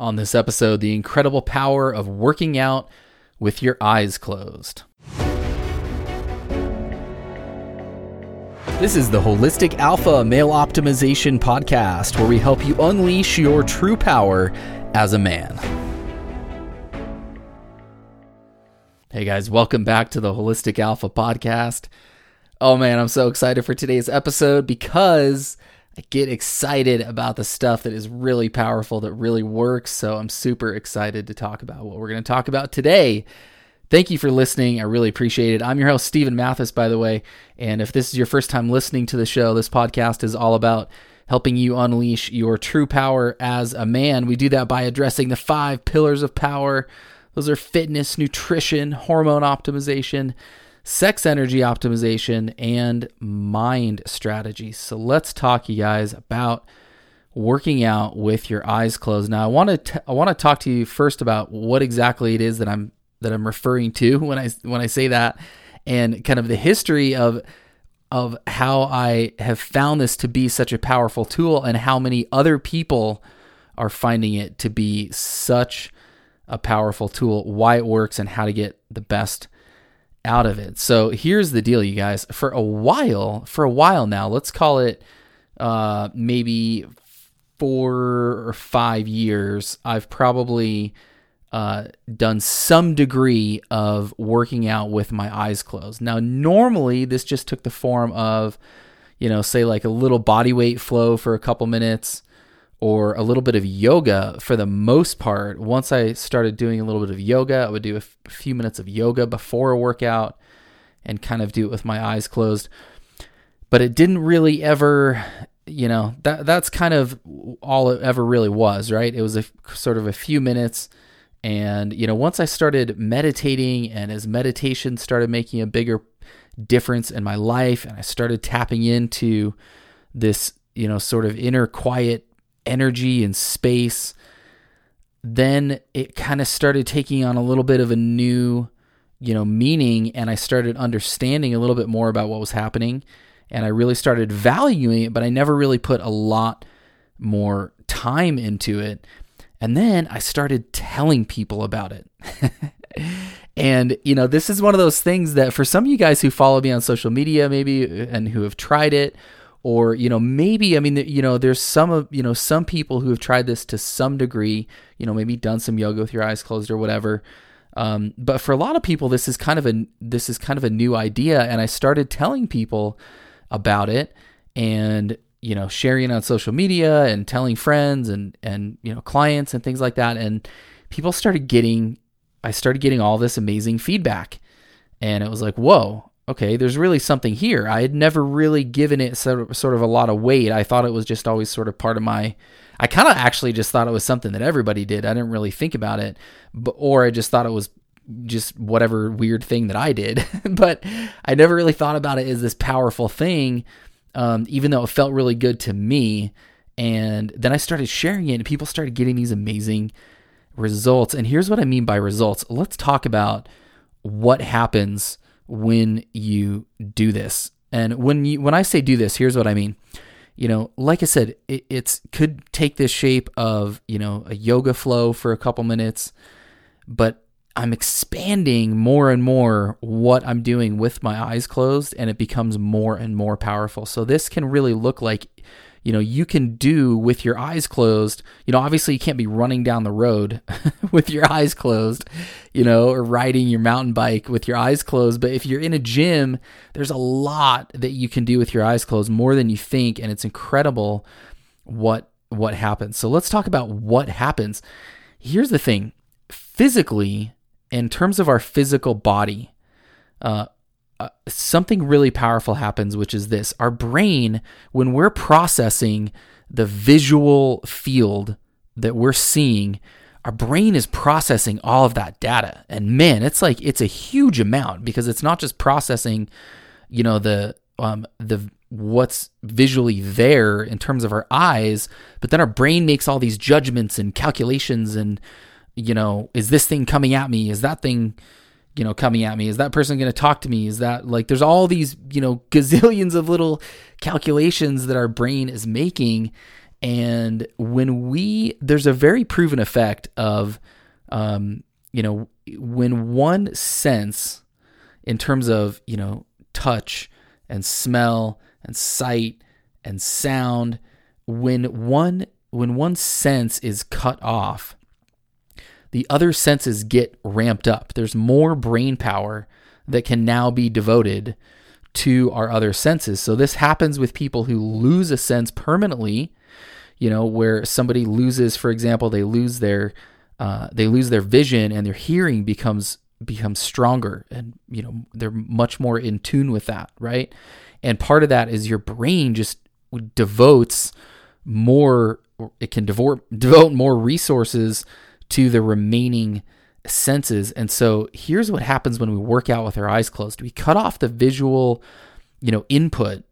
[0.00, 2.88] On this episode, the incredible power of working out
[3.38, 4.84] with your eyes closed.
[8.78, 13.94] This is the Holistic Alpha Male Optimization Podcast, where we help you unleash your true
[13.94, 14.50] power
[14.94, 15.58] as a man.
[19.10, 21.88] Hey guys, welcome back to the Holistic Alpha Podcast.
[22.58, 25.58] Oh man, I'm so excited for today's episode because
[26.10, 29.90] get excited about the stuff that is really powerful, that really works.
[29.90, 33.24] So I'm super excited to talk about what we're going to talk about today.
[33.90, 34.80] Thank you for listening.
[34.80, 35.62] I really appreciate it.
[35.62, 37.22] I'm your host, Stephen Mathis, by the way.
[37.58, 40.54] And if this is your first time listening to the show, this podcast is all
[40.54, 40.88] about
[41.26, 44.26] helping you unleash your true power as a man.
[44.26, 46.88] We do that by addressing the five pillars of power.
[47.34, 50.34] Those are fitness, nutrition, hormone optimization,
[50.90, 54.72] sex energy optimization, and mind strategy.
[54.72, 56.66] So let's talk, you guys, about
[57.32, 59.30] working out with your eyes closed.
[59.30, 62.40] Now, I want to I want to talk to you first about what exactly it
[62.40, 65.38] is that I'm that I'm referring to when I when I say that,
[65.86, 67.40] and kind of the history of
[68.10, 72.26] of how I have found this to be such a powerful tool, and how many
[72.32, 73.22] other people
[73.78, 75.92] are finding it to be such
[76.48, 79.46] a powerful tool, why it works, and how to get the best
[80.24, 80.78] out of it.
[80.78, 82.26] So here's the deal, you guys.
[82.30, 85.02] For a while, for a while now, let's call it
[85.58, 86.86] uh, maybe
[87.58, 90.94] four or five years, I've probably
[91.52, 96.00] uh, done some degree of working out with my eyes closed.
[96.00, 98.58] Now, normally this just took the form of,
[99.18, 102.22] you know, say like a little body weight flow for a couple minutes
[102.80, 105.58] or a little bit of yoga for the most part.
[105.60, 108.54] Once I started doing a little bit of yoga, I would do a, f- few
[108.54, 110.38] minutes of yoga before a workout
[111.04, 112.68] and kind of do it with my eyes closed.
[113.68, 115.22] But it didn't really ever,
[115.66, 117.20] you know, that that's kind of
[117.60, 119.14] all it ever really was, right?
[119.14, 119.44] It was a
[119.74, 120.88] sort of a few minutes
[121.42, 126.02] and you know, once I started meditating and as meditation started making a bigger
[126.66, 129.54] difference in my life and I started tapping into
[130.14, 132.26] this, you know, sort of inner quiet
[132.70, 134.14] energy and space,
[135.22, 138.68] then it kind of started taking on a little bit of a new,
[139.18, 140.14] you know, meaning.
[140.16, 143.04] And I started understanding a little bit more about what was happening.
[143.50, 146.64] And I really started valuing it, but I never really put a lot
[147.18, 149.06] more time into it.
[149.60, 152.10] And then I started telling people about it.
[153.56, 156.22] and, you know, this is one of those things that for some of you guys
[156.22, 159.16] who follow me on social media, maybe, and who have tried it,
[159.62, 163.00] or you know maybe i mean you know there's some of you know some people
[163.00, 164.66] who have tried this to some degree
[164.98, 167.22] you know maybe done some yoga with your eyes closed or whatever.
[167.76, 170.56] Um, but for a lot of people this is kind of a this is kind
[170.56, 172.98] of a new idea and i started telling people
[173.48, 174.12] about it
[174.56, 179.54] and you know sharing on social media and telling friends and and you know clients
[179.54, 180.16] and things like that.
[180.16, 180.46] And
[180.90, 181.98] people started getting
[182.44, 184.38] i started getting all this amazing feedback.
[185.00, 187.66] And it was like whoa okay, there's really something here.
[187.68, 190.52] I had never really given it sort of, a lot of weight.
[190.52, 192.36] I thought it was just always sort of part of my.
[192.78, 195.04] I kind of actually just thought it was something that everybody did.
[195.04, 196.16] I didn't really think about it,
[196.54, 197.68] but or I just thought it was
[198.24, 200.24] just whatever weird thing that I did.
[200.44, 200.82] but
[201.24, 203.64] I never really thought about it as this powerful thing,
[204.14, 206.32] um, even though it felt really good to me.
[206.78, 209.90] And then I started sharing it, and people started getting these amazing
[210.56, 211.12] results.
[211.12, 212.44] And here's what I mean by results.
[212.48, 213.48] Let's talk about
[214.02, 215.18] what happens
[215.50, 217.50] when you do this.
[217.72, 219.76] And when you when I say do this, here's what I mean.
[220.36, 224.34] You know, like I said, it it's could take this shape of, you know, a
[224.34, 226.12] yoga flow for a couple minutes,
[226.88, 227.24] but
[227.56, 232.58] I'm expanding more and more what I'm doing with my eyes closed and it becomes
[232.58, 233.86] more and more powerful.
[233.86, 235.26] So this can really look like
[235.82, 239.26] you know you can do with your eyes closed you know obviously you can't be
[239.26, 240.40] running down the road
[240.92, 242.08] with your eyes closed
[242.52, 245.20] you know or riding your mountain bike with your eyes closed.
[245.20, 246.38] But if you're in a gym
[246.74, 249.98] there's a lot that you can do with your eyes closed more than you think
[249.98, 251.06] and it's incredible
[251.64, 252.96] what what happens.
[252.96, 254.62] So let's talk about what happens.
[255.18, 255.92] Here's the thing.
[256.30, 257.32] Physically
[257.70, 259.52] in terms of our physical body
[260.22, 260.46] uh,
[261.00, 264.42] uh, something really powerful happens, which is this our brain,
[264.72, 266.12] when we're processing
[266.50, 268.36] the visual field
[268.76, 269.80] that we're seeing,
[270.26, 272.66] our brain is processing all of that data.
[272.68, 276.28] And man, it's like it's a huge amount because it's not just processing,
[276.90, 281.88] you know, the um the what's visually there in terms of our eyes,
[282.20, 285.18] but then our brain makes all these judgments and calculations and
[285.74, 287.48] you know, is this thing coming at me?
[287.48, 288.14] Is that thing
[288.76, 289.48] you know, coming at me?
[289.48, 290.66] Is that person going to talk to me?
[290.66, 293.60] Is that like there's all these, you know, gazillions of little
[294.00, 296.32] calculations that our brain is making
[296.82, 300.58] And when we, there's a very proven effect of,
[301.10, 301.62] um,
[301.92, 304.42] you know, when one sense
[305.04, 307.10] in terms of, you know, touch
[307.48, 309.42] and smell and sight
[309.84, 310.78] and sound,
[311.26, 314.76] when one when one sense is cut off,
[315.90, 317.94] the other senses get ramped up.
[317.94, 319.48] There's more brain power
[319.88, 321.36] that can now be devoted
[321.92, 323.20] to our other senses.
[323.20, 326.32] So this happens with people who lose a sense permanently
[327.00, 329.92] you know, where somebody loses, for example, they lose their
[330.38, 335.30] uh, they lose their vision and their hearing becomes becomes stronger and you know they're
[335.30, 337.34] much more in tune with that right
[337.82, 339.58] and part of that is your brain just
[340.14, 340.90] devotes
[341.44, 342.20] more
[342.60, 344.86] it can devote devote more resources
[345.30, 346.42] to the remaining
[346.86, 350.50] senses and so here's what happens when we work out with our eyes closed we
[350.50, 351.82] cut off the visual
[352.40, 353.24] you know input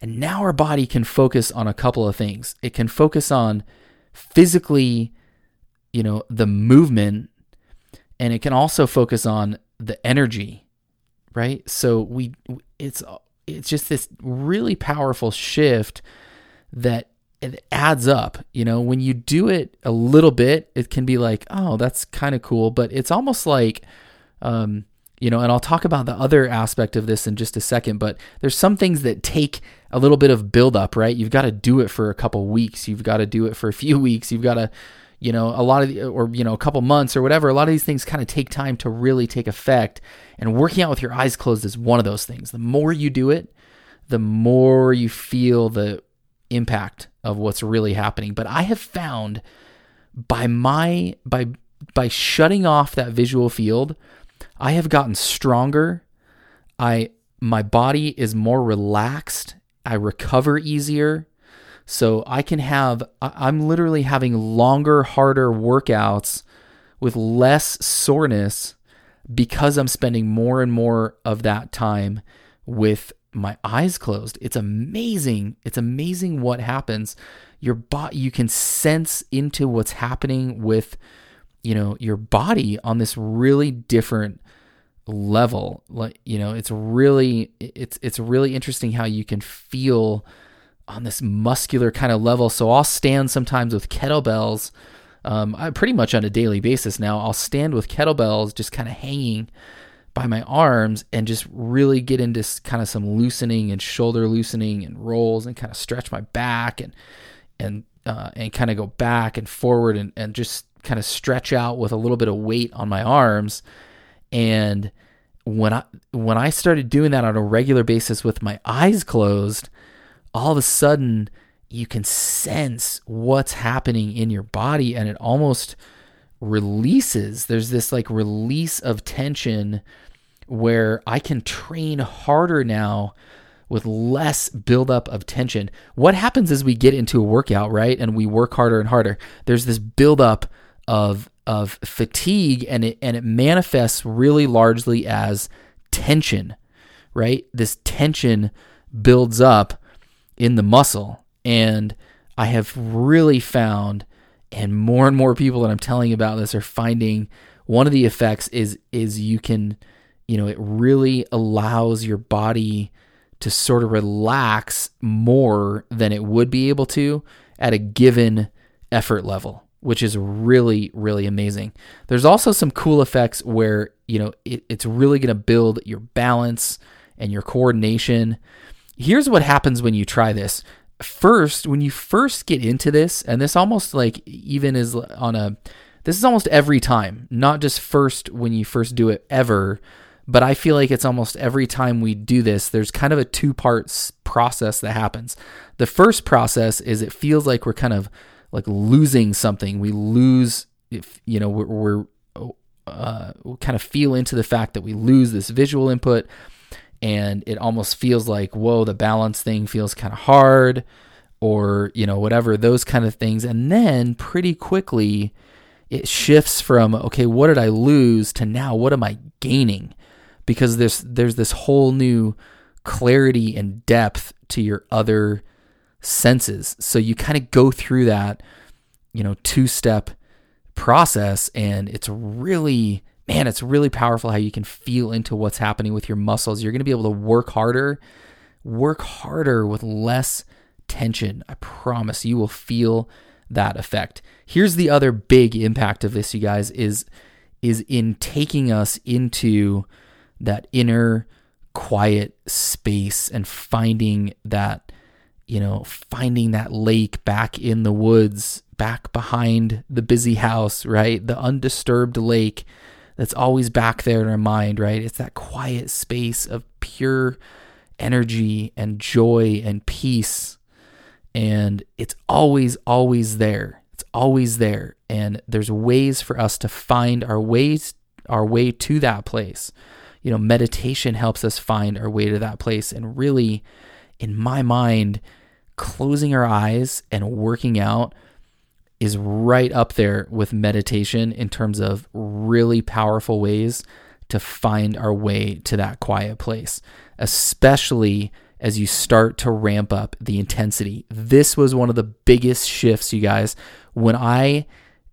[0.00, 2.54] and now our body can focus on a couple of things.
[2.62, 3.62] It can focus on
[4.12, 5.12] physically,
[5.92, 7.30] you know, the movement,
[8.18, 10.66] and it can also focus on the energy,
[11.34, 11.68] right?
[11.68, 12.34] So we
[12.78, 13.02] it's
[13.46, 16.00] it's just this really powerful shift
[16.72, 17.09] that
[17.40, 18.38] it adds up.
[18.52, 22.04] You know, when you do it a little bit, it can be like, oh, that's
[22.04, 23.82] kind of cool, but it's almost like
[24.42, 24.84] um,
[25.20, 27.98] you know, and I'll talk about the other aspect of this in just a second,
[27.98, 29.60] but there's some things that take
[29.90, 31.14] a little bit of buildup, right?
[31.14, 32.88] You've got to do it for a couple weeks.
[32.88, 34.32] You've got to do it for a few weeks.
[34.32, 34.70] You've got to,
[35.18, 37.50] you know, a lot of, the, or, you know, a couple months or whatever.
[37.50, 40.00] A lot of these things kind of take time to really take effect.
[40.38, 42.50] And working out with your eyes closed is one of those things.
[42.50, 43.54] The more you do it,
[44.08, 46.02] the more you feel the
[46.50, 48.34] impact of what's really happening.
[48.34, 49.42] But I have found
[50.14, 51.48] by my, by,
[51.94, 53.96] by shutting off that visual field,
[54.58, 56.04] I have gotten stronger.
[56.78, 57.10] I
[57.40, 59.54] my body is more relaxed.
[59.84, 61.26] I recover easier.
[61.86, 66.42] So I can have I'm literally having longer, harder workouts
[67.00, 68.74] with less soreness
[69.32, 72.20] because I'm spending more and more of that time
[72.66, 74.38] with my eyes closed.
[74.40, 75.56] It's amazing.
[75.64, 77.16] It's amazing what happens.
[77.60, 80.96] Your body you can sense into what's happening with
[81.62, 84.40] you know your body on this really different
[85.06, 90.24] level like you know it's really it's it's really interesting how you can feel
[90.86, 94.70] on this muscular kind of level so i'll stand sometimes with kettlebells
[95.22, 98.88] um, I pretty much on a daily basis now i'll stand with kettlebells just kind
[98.88, 99.48] of hanging
[100.14, 104.84] by my arms and just really get into kind of some loosening and shoulder loosening
[104.84, 106.94] and rolls and kind of stretch my back and
[107.58, 111.52] and uh, and kind of go back and forward and, and just kind of stretch
[111.52, 113.62] out with a little bit of weight on my arms.
[114.32, 114.90] And
[115.44, 119.68] when I when I started doing that on a regular basis with my eyes closed,
[120.34, 121.28] all of a sudden
[121.68, 125.76] you can sense what's happening in your body and it almost
[126.40, 127.46] releases.
[127.46, 129.82] There's this like release of tension
[130.46, 133.14] where I can train harder now
[133.68, 135.70] with less buildup of tension.
[135.94, 137.98] What happens as we get into a workout, right?
[137.98, 139.16] And we work harder and harder.
[139.44, 140.46] There's this buildup
[140.88, 145.48] of of fatigue and it and it manifests really largely as
[145.90, 146.56] tension,
[147.14, 147.46] right?
[147.52, 148.50] This tension
[149.02, 149.80] builds up
[150.36, 151.94] in the muscle and
[152.36, 154.04] I have really found
[154.52, 157.28] and more and more people that I'm telling about this are finding
[157.66, 159.76] one of the effects is is you can
[160.26, 162.90] you know it really allows your body
[163.40, 167.22] to sort of relax more than it would be able to
[167.58, 168.48] at a given
[168.92, 171.72] effort level which is really, really amazing.
[172.06, 176.00] There's also some cool effects where, you know, it, it's really going to build your
[176.00, 176.78] balance
[177.18, 178.36] and your coordination.
[178.96, 180.62] Here's what happens when you try this.
[181.02, 185.56] First, when you first get into this, and this almost like even is on a,
[186.04, 189.80] this is almost every time, not just first when you first do it ever,
[190.26, 193.24] but I feel like it's almost every time we do this, there's kind of a
[193.24, 195.36] two parts process that happens.
[195.78, 198.08] The first process is it feels like we're kind of
[198.52, 199.80] like losing something.
[199.80, 202.04] We lose if you know we're, we're
[202.86, 206.26] uh, we kind of feel into the fact that we lose this visual input,
[207.02, 210.84] and it almost feels like whoa, the balance thing feels kind of hard,
[211.40, 215.34] or you know whatever those kind of things, and then pretty quickly
[215.88, 219.94] it shifts from okay, what did I lose to now what am I gaining?
[220.46, 222.36] Because there's there's this whole new
[222.84, 225.42] clarity and depth to your other
[226.00, 226.76] senses.
[226.78, 228.42] So you kind of go through that,
[229.12, 230.10] you know, two step
[230.74, 235.94] process, and it's really, man, it's really powerful how you can feel into what's happening
[235.94, 236.62] with your muscles.
[236.62, 238.00] You're going to be able to work harder,
[238.64, 240.44] work harder with less
[240.88, 241.44] tension.
[241.48, 243.08] I promise you will feel
[243.48, 244.20] that effect.
[244.44, 247.04] Here's the other big impact of this, you guys, is
[247.62, 249.84] is in taking us into
[250.40, 251.28] that inner
[251.72, 254.90] quiet space and finding that
[255.46, 261.26] you know finding that lake back in the woods back behind the busy house right
[261.26, 262.64] the undisturbed lake
[263.20, 265.02] that's always back there in our mind right?
[265.02, 267.36] It's that quiet space of pure
[267.98, 270.56] energy and joy and peace.
[271.34, 273.82] And it's always always there.
[273.92, 274.96] It's always there.
[275.10, 277.92] And there's ways for us to find our ways
[278.26, 279.70] our way to that place.
[280.22, 282.90] You know meditation helps us find our way to that place.
[282.90, 283.62] And really
[284.18, 285.20] in my mind
[285.76, 288.14] closing our eyes and working out
[289.00, 293.82] is right up there with meditation in terms of really powerful ways
[294.28, 296.80] to find our way to that quiet place
[297.20, 301.06] especially as you start to ramp up the intensity.
[301.08, 303.54] This was one of the biggest shifts, you guys.
[303.92, 304.66] When I,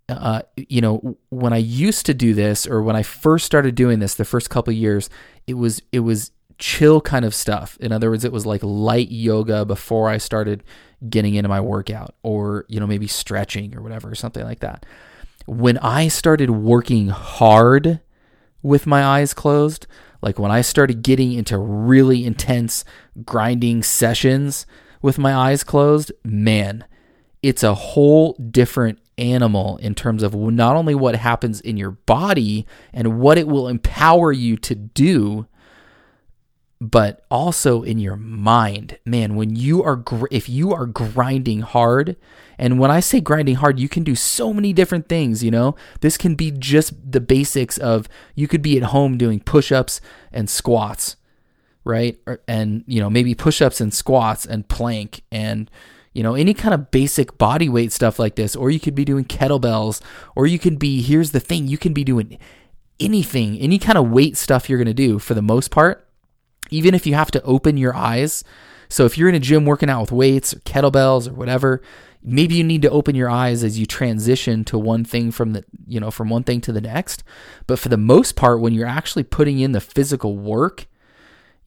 [0.10, 4.00] uh, you know, when I used to do this, or when I first started doing
[4.00, 5.10] this, the first couple years,
[5.46, 7.78] it was it was chill kind of stuff.
[7.80, 10.64] In other words, it was like light yoga before I started
[11.10, 14.86] getting into my workout, or you know, maybe stretching or whatever, or something like that.
[15.46, 18.02] When I started working hard
[18.62, 19.88] with my eyes closed,
[20.22, 22.84] like when I started getting into really intense
[23.24, 24.66] grinding sessions
[25.02, 26.84] with my eyes closed, man,
[27.42, 32.66] it's a whole different animal in terms of not only what happens in your body
[32.94, 35.48] and what it will empower you to do,
[36.80, 39.00] but also in your mind.
[39.06, 42.16] Man, when you are gr- if you are grinding hard,
[42.58, 45.76] and when I say grinding hard, you can do so many different things, you know?
[46.02, 50.50] This can be just the basics of you could be at home doing push-ups and
[50.50, 51.16] squats,
[51.84, 52.20] right?
[52.28, 55.70] Or, and you know, maybe push-ups and squats and plank and
[56.14, 59.06] you know, any kind of basic body weight stuff like this or you could be
[59.06, 60.02] doing kettlebells
[60.36, 62.40] or you could be here's the thing, you can be doing
[63.00, 66.07] anything, any kind of weight stuff you're going to do for the most part
[66.70, 68.44] even if you have to open your eyes.
[68.90, 71.82] So if you're in a gym working out with weights or kettlebells or whatever,
[72.24, 75.64] maybe you need to open your eyes as you transition to one thing from the,
[75.86, 77.24] you know, from one thing to the next.
[77.68, 80.88] But for the most part when you're actually putting in the physical work,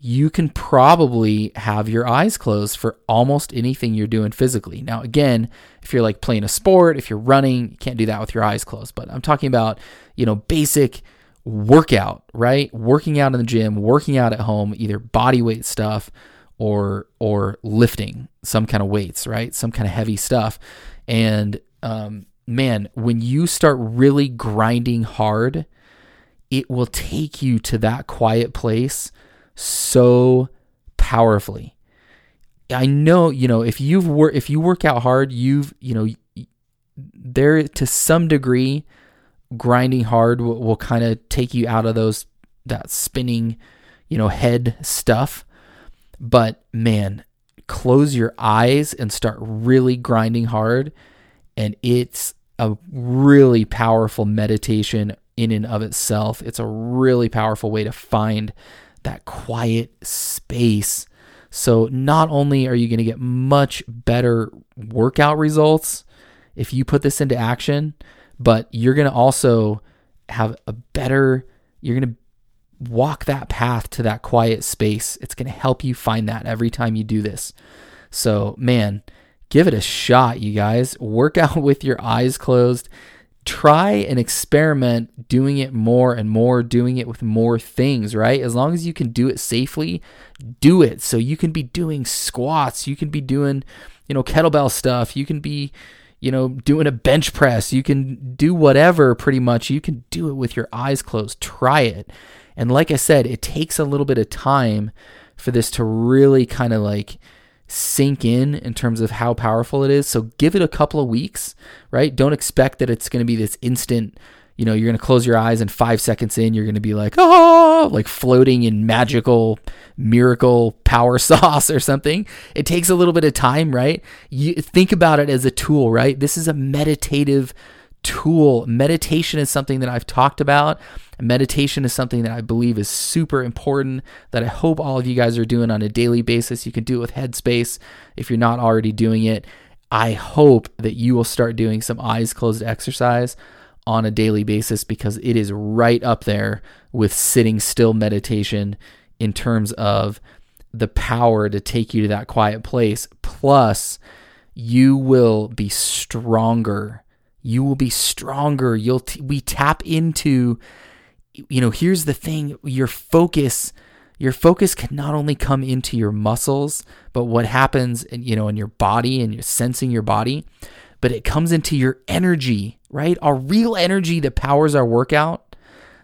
[0.02, 4.80] you can probably have your eyes closed for almost anything you're doing physically.
[4.80, 5.50] Now, again,
[5.82, 8.42] if you're like playing a sport, if you're running, you can't do that with your
[8.42, 8.94] eyes closed.
[8.94, 9.78] But I'm talking about,
[10.16, 11.02] you know, basic
[11.44, 12.72] workout, right?
[12.72, 16.10] Working out in the gym, working out at home, either body weight stuff
[16.58, 19.54] or or lifting some kind of weights, right?
[19.54, 20.58] Some kind of heavy stuff.
[21.08, 25.66] And um, man, when you start really grinding hard,
[26.50, 29.10] it will take you to that quiet place
[29.54, 30.48] so
[30.96, 31.76] powerfully.
[32.72, 36.46] I know, you know, if you've wor- if you work out hard, you've, you know,
[36.96, 38.84] there to some degree
[39.56, 42.26] grinding hard will, will kind of take you out of those
[42.66, 43.56] that spinning,
[44.08, 45.44] you know, head stuff.
[46.18, 47.24] But man,
[47.66, 50.92] close your eyes and start really grinding hard
[51.56, 56.42] and it's a really powerful meditation in and of itself.
[56.42, 58.52] It's a really powerful way to find
[59.02, 61.06] that quiet space.
[61.50, 66.04] So, not only are you going to get much better workout results
[66.54, 67.94] if you put this into action,
[68.40, 69.82] but you're going to also
[70.30, 71.46] have a better,
[71.82, 75.18] you're going to walk that path to that quiet space.
[75.20, 77.52] It's going to help you find that every time you do this.
[78.10, 79.02] So, man,
[79.50, 80.98] give it a shot, you guys.
[80.98, 82.88] Work out with your eyes closed.
[83.44, 88.40] Try and experiment doing it more and more, doing it with more things, right?
[88.40, 90.02] As long as you can do it safely,
[90.60, 91.02] do it.
[91.02, 93.64] So you can be doing squats, you can be doing,
[94.06, 95.72] you know, kettlebell stuff, you can be,
[96.20, 97.72] you know, doing a bench press.
[97.72, 99.70] You can do whatever pretty much.
[99.70, 101.40] You can do it with your eyes closed.
[101.40, 102.10] Try it.
[102.56, 104.90] And like I said, it takes a little bit of time
[105.36, 107.18] for this to really kind of like
[107.66, 110.06] sink in in terms of how powerful it is.
[110.06, 111.54] So give it a couple of weeks,
[111.90, 112.14] right?
[112.14, 114.18] Don't expect that it's going to be this instant
[114.60, 116.82] you know, you're going to close your eyes and five seconds in, you're going to
[116.82, 119.58] be like, oh, like floating in magical,
[119.96, 122.26] miracle power sauce or something.
[122.54, 124.04] It takes a little bit of time, right?
[124.28, 126.20] You think about it as a tool, right?
[126.20, 127.54] This is a meditative
[128.02, 128.66] tool.
[128.66, 130.78] Meditation is something that I've talked about.
[131.18, 135.14] Meditation is something that I believe is super important that I hope all of you
[135.14, 136.66] guys are doing on a daily basis.
[136.66, 137.78] You can do it with Headspace
[138.14, 139.46] if you're not already doing it.
[139.90, 143.38] I hope that you will start doing some eyes closed exercise
[143.90, 148.76] on a daily basis because it is right up there with sitting still meditation
[149.18, 150.20] in terms of
[150.72, 153.08] the power to take you to that quiet place.
[153.20, 153.98] Plus,
[154.54, 157.02] you will be stronger.
[157.42, 158.76] You will be stronger.
[158.76, 160.58] You'll t- we tap into
[161.48, 163.72] you know, here's the thing, your focus
[164.18, 168.56] your focus can not only come into your muscles, but what happens you know, in
[168.56, 170.44] your body and you're sensing your body,
[171.00, 173.16] but it comes into your energy, right?
[173.22, 175.56] Our real energy that powers our workout,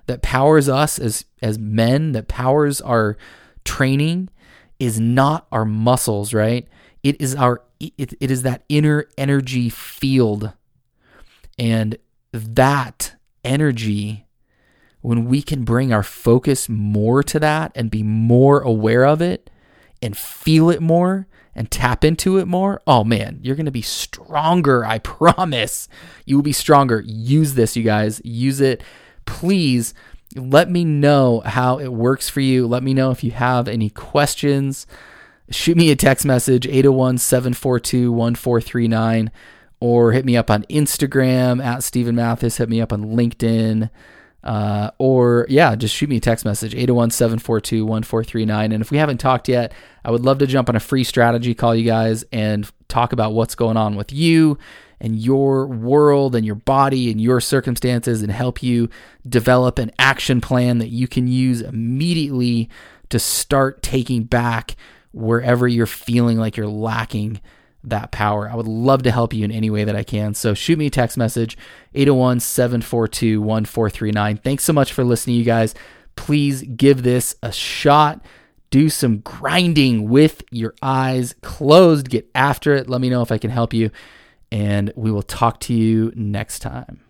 [0.06, 3.16] that powers us as as men, that powers our
[3.64, 4.30] training
[4.78, 6.66] is not our muscles, right?
[7.02, 10.52] It is our it, it is that inner energy field.
[11.58, 11.96] And
[12.32, 13.14] that
[13.44, 14.26] energy
[15.00, 19.48] when we can bring our focus more to that and be more aware of it
[20.02, 23.82] and feel it more and tap into it more, oh man, you're going to be
[23.82, 24.84] stronger.
[24.84, 25.88] I promise.
[26.24, 27.02] You will be stronger.
[27.04, 28.20] Use this, you guys.
[28.24, 28.82] Use it.
[29.24, 29.94] Please
[30.36, 32.66] let me know how it works for you.
[32.66, 34.86] Let me know if you have any questions.
[35.50, 39.30] Shoot me a text message 801 742 1439
[39.80, 42.58] or hit me up on Instagram at Steven Mathis.
[42.58, 43.90] Hit me up on LinkedIn.
[44.46, 48.70] Uh, or yeah, just shoot me a text message 801 742 1439.
[48.70, 49.74] And if we haven't talked yet,
[50.04, 53.32] I would love to jump on a free strategy call, you guys, and talk about
[53.32, 54.56] what's going on with you
[55.00, 58.88] and your world and your body and your circumstances and help you
[59.28, 62.70] develop an action plan that you can use immediately
[63.08, 64.76] to start taking back
[65.10, 67.40] wherever you're feeling like you're lacking
[67.86, 68.48] that power.
[68.50, 70.34] I would love to help you in any way that I can.
[70.34, 71.56] So shoot me a text message
[71.94, 74.36] 801 742 1439.
[74.38, 75.74] Thanks so much for listening, you guys.
[76.16, 78.24] Please give this a shot.
[78.70, 82.10] Do some grinding with your eyes closed.
[82.10, 82.90] Get after it.
[82.90, 83.90] Let me know if I can help you.
[84.50, 87.05] And we will talk to you next time.